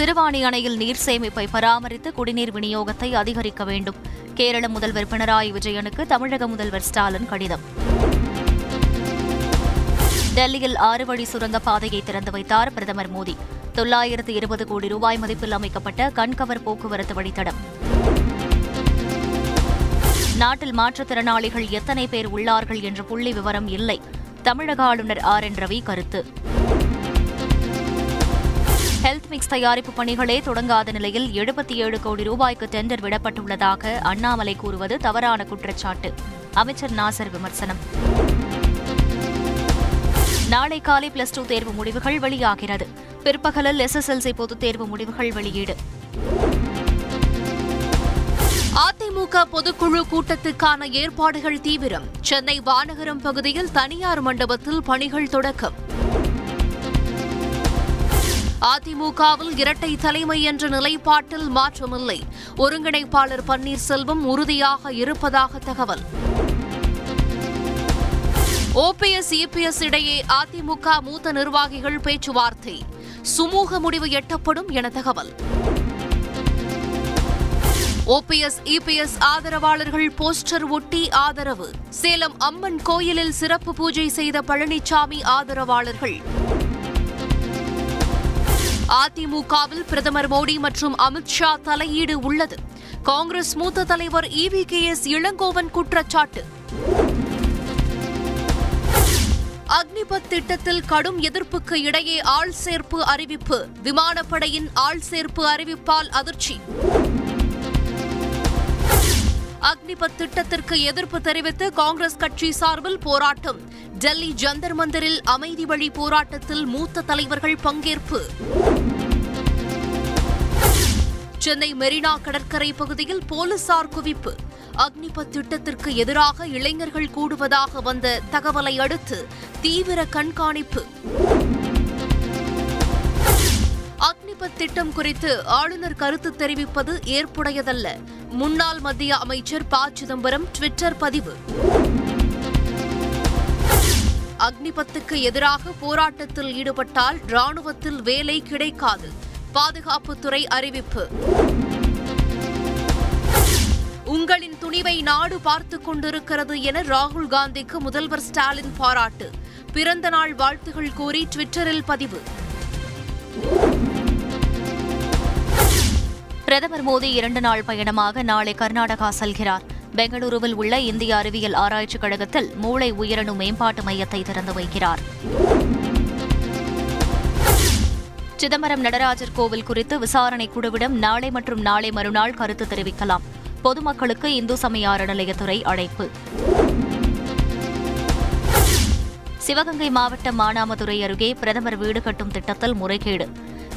[0.00, 3.94] சிறுவாணி அணையில் நீர் சேமிப்பை பராமரித்து குடிநீர் விநியோகத்தை அதிகரிக்க வேண்டும்.
[4.34, 7.60] கேரள முதல்வர் பினராயி விஜயனுக்கு தமிழக முதல்வர் ஸ்டாலின் கடிதம்.
[10.34, 13.36] டெல்லியில் ஆறு வழி சுரங்கப் திறந்து வைத்தார் பிரதமர் மோடி.
[13.72, 17.54] தொள்ளாயிரத்து இருபது கோடி ரூபாய் மதிப்பில் அமைக்கப்பட்ட கண்கவர் போக்குவரத்து வழித்தடம்.
[20.36, 24.00] நாட்டில் மாற்றுத்திறனாளிகள் எத்தனை பேர் உள்ளார்கள் என்ற புள்ளி விவரம் இல்லை.
[24.42, 25.44] தமிழக ஆளுநர் ஆர்.
[25.44, 25.54] என்.
[25.54, 26.26] ரவி கருத்து.
[29.30, 36.14] மிக்ஸ் தயாரிப்பு பணிகளே தொடங்காத நிலையில் எழுபத்தி ஏழு கோடி ரூபாய்க்கு டெண்டர் விடப்பட்டுள்ளதாக அண்ணாமலை கூறுவது தவறான குற்றச்சாட்டு.
[36.54, 37.76] அமைச்சர் நாசர் விமர்சனம்.
[40.48, 42.88] நாளை காலை பிளஸ் டூ தேர்வு முடிவுகள் வெளியாகிறது.
[43.22, 45.76] பிற்பகலில் எஸ்எஸ்எல்சி பொதுத் தேர்வு முடிவுகள் வெளியீடு.
[48.74, 52.04] அதிமுக பொதுக்குழு கூட்டத்துக்கான ஏற்பாடுகள் தீவிரம்.
[52.20, 55.88] சென்னை வானகரம் பகுதியில் தனியார் மண்டபத்தில் பணிகள் தொடக்கம்.
[58.60, 62.20] அதிமுகவில் இரட்டை தலைமை என்ற நிலைப்பாட்டில் மாற்றமில்லை.
[62.56, 66.00] ஒருங்கிணைப்பாளர் பன்னீர்செல்வம் உறுதியாக இருப்பதாக தகவல்.
[68.74, 72.82] ஓபிஎஸ் இபிஎஸ் இடையே அதிமுக மூத்த நிர்வாகிகள் பேச்சுவார்த்தை.
[73.38, 75.34] சுமூக முடிவு எட்டப்படும் என தகவல்.
[78.06, 81.70] ஓபிஎஸ் இபிஎஸ் ஆதரவாளர்கள் போஸ்டர் ஒட்டி ஆதரவு.
[81.88, 86.20] சேலம் அம்மன் கோயிலில் சிறப்பு பூஜை செய்த பழனிசாமி ஆதரவாளர்கள்.
[88.90, 92.56] அதிமுகவில் பிரதமர் மோடி மற்றும் அமித்ஷா தலையீடு உள்ளது.
[93.02, 96.44] காங்கிரஸ் மூத்த தலைவர் இவி கே எஸ் இளங்கோவன் குற்றச்சாட்டு.
[99.68, 103.68] அக்னிபத் திட்டத்தில் கடும் எதிர்ப்புக்கு இடையே ஆள் சேர்ப்பு அறிவிப்பு.
[103.82, 106.60] விமானப்படையின் ஆள் சேர்ப்பு அறிவிப்பால் அதிர்ச்சி.
[109.60, 113.58] அக்னிபத் திட்டத்திற்கு எதிர்ப்பு தெரிவித்து காங்கிரஸ் கட்சி சார்பில் போராட்டம்.
[113.98, 118.20] டெல்லி ஜந்தர் மந்தரில் அமைதி வழி போராட்டத்தில் மூத்த தலைவர்கள் பங்கேற்பு.
[121.38, 124.32] சென்னை மெரினா கடற்கரை பகுதியில் போலீசார் குவிப்பு.
[124.76, 129.26] அக்னிபத் திட்டத்திற்கு எதிராக இளைஞர்கள் கூடுவதாக வந்த தகவலை அடுத்து
[129.60, 130.86] தீவிர கண்காணிப்பு.
[134.00, 137.88] அக்னிபத் திட்டம் குறித்து ஆளுநர் கருத்து தெரிவிப்பது ஏற்புடையதல்ல.
[138.30, 139.90] முன்னாள் மத்திய அமைச்சர் ப.
[139.94, 141.36] சிதம்பரம் ட்விட்டர் பதிவு.
[144.38, 149.12] அக்னிபத்துக்கு எதிராக போராட்டத்தில் ஈடுபட்டால் ராணுவத்தில் வேலை கிடைக்காது.
[149.54, 151.08] பாதுகாப்புத்துறை அறிவிப்பு.
[154.04, 159.30] உங்களின் துணிவை நாடு பார்த்துக் கொண்டிருக்கிறது என ராகுல் காந்திக்கு முதல்வர் ஸ்டாலின் பாராட்டு.
[159.72, 162.20] பிறந்த நாள் வாழ்த்துகள் கூறி ட்விட்டரில் பதிவு.
[166.50, 169.60] பிரதமர் மோடி இரண்டு நாள் பயணமாக நாளை கர்நாடகா செல்கிறார்.
[169.96, 174.98] பெங்களூருவில் உள்ள இந்திய அறிவியல் ஆராய்ச்சிக் கழகத்தில் மூளை உயிரணு மேம்பாட்டு மையத்தை திறந்து வைக்கிறார்.
[178.36, 183.22] சிதம்பரம் நடராஜர் கோவில் குறித்து விசாரணை குழுவிடம் நாளை மற்றும் நாளை மறுநாள் கருத்து தெரிவிக்கலாம்.
[183.62, 186.10] பொதுமக்களுக்கு இந்து சமய அறநிலையத்துறை அழைப்பு.
[189.38, 193.28] சிவகங்கை மாவட்டம் மானாமதுரை அருகே பிரதமர் வீடு கட்டும் திட்டத்தில் முறைகேடு.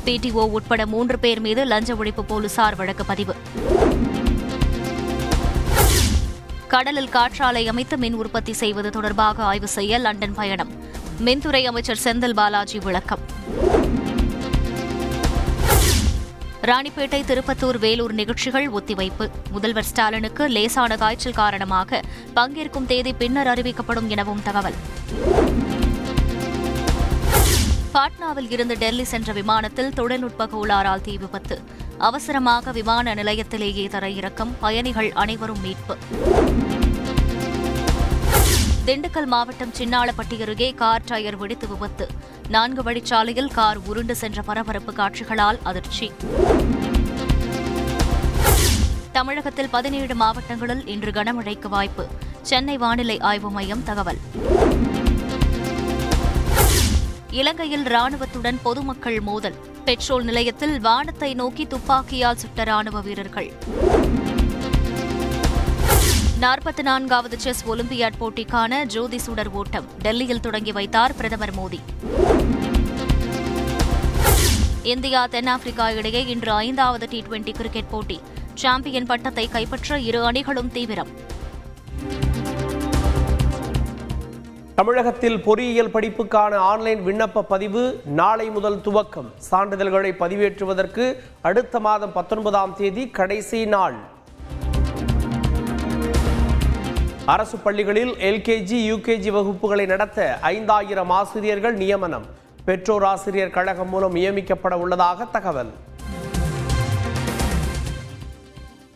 [0.06, 3.36] பிடிஓ உட்பட மூன்று பேர் மீது லஞ்ச ஒழிப்பு போலீசார் வழக்கு பதிவு.
[6.68, 10.72] கடலில் காற்றாலை அமைத்து மின் உற்பத்தி செய்வது தொடர்பாக ஆய்வு செய்ய லண்டன் பயணம்.
[11.25, 13.19] மின்துறை அமைச்சர் செந்தில் பாலாஜி விளக்கம்.
[16.62, 19.30] ராணிப்பேட்டை திருப்பத்தூர் வேலூர் நிகழ்ச்சிகள் ஒத்திவைப்பு.
[19.52, 22.02] முதல்வர் ஸ்டாலினுக்கு லேசான காய்ச்சல் காரணமாக
[22.35, 24.74] பங்கேற்கும் தேதி பின்னர் அறிவிக்கப்படும் எனவும் தகவல்.
[27.94, 31.62] பாட்னாவில் இருந்து டெல்லி சென்ற விமானத்தில் தொழில்நுட்ப கோளாறால் தீ விபத்து.
[31.98, 35.98] அவசரமாக விமான நிலையத்திலேயே தரையிறக்கம் பயணிகள் அனைவரும் மீட்பு.
[38.86, 42.08] திண்டுக்கல் மாவட்டம் சின்னாளப்பட்டி அருகே கார் டயர் வெடித்து விபத்து.
[42.50, 46.12] நான்கு வழிச்சாலையில் கார் உருண்டு சென்ற பரபரப்பு காட்சிகளால் அதிர்ச்சி.
[49.12, 52.08] தமிழகத்தில் பதினேழு மாவட்டங்களில் இன்று கனமழைக்கு வாய்ப்பு.
[52.42, 54.18] சென்னை வானிலை ஆய்வு மையம் தகவல்.
[57.40, 59.56] இலங்கையில் ராணுவத்துடன் பொதுமக்கள் மோதல்.
[59.86, 63.50] பெட்ரோல் நிலையத்தில் வானத்தை நோக்கி துப்பாக்கியால் சுட்ட ராணுவ வீரர்கள்.
[66.44, 69.88] நாற்பத்தி நான்காவது செஸ் ஒலிம்பியாட் போட்டிக்கான ஜோதி சுடர் ஓட்டம்.
[70.02, 71.80] டெல்லியில் தொடங்கி வைத்தார் பிரதமர் மோடி.
[74.84, 78.20] இந்தியா தென்னாப்பிரிக்கா இடையே இன்று ஐந்தாவது டி டுவெண்டி கிரிக்கெட் போட்டி.
[78.53, 81.14] சாம்பியன் பட்டத்தை கைப்பற்ற இரு அணிகளும் தீவிரம்.
[84.75, 89.28] தமிழகத்தில் பொறியியல் படிப்புக்கான ஆன்லைன் விண்ணப்ப பதிவு நாளை முதல் துவக்கம்.
[89.52, 93.93] சான்றிதழ்களை பதிவேற்றுவதற்கு அடுத்த மாதம் பத்தொன்பதாம் தேதி கடைசி நாள்.
[97.25, 102.26] அரசு பள்ளிகளில் எல்கேஜி யூகேஜி வகுப்புகளை நடத்த ஐந்தாயிரம் ஆசிரியர்கள் நியமனம்.
[102.66, 105.72] பெற்றோர் ஆசிரியர் கழகம் மூலம் நியமிக்கப்பட உள்ளதாக தகவல்.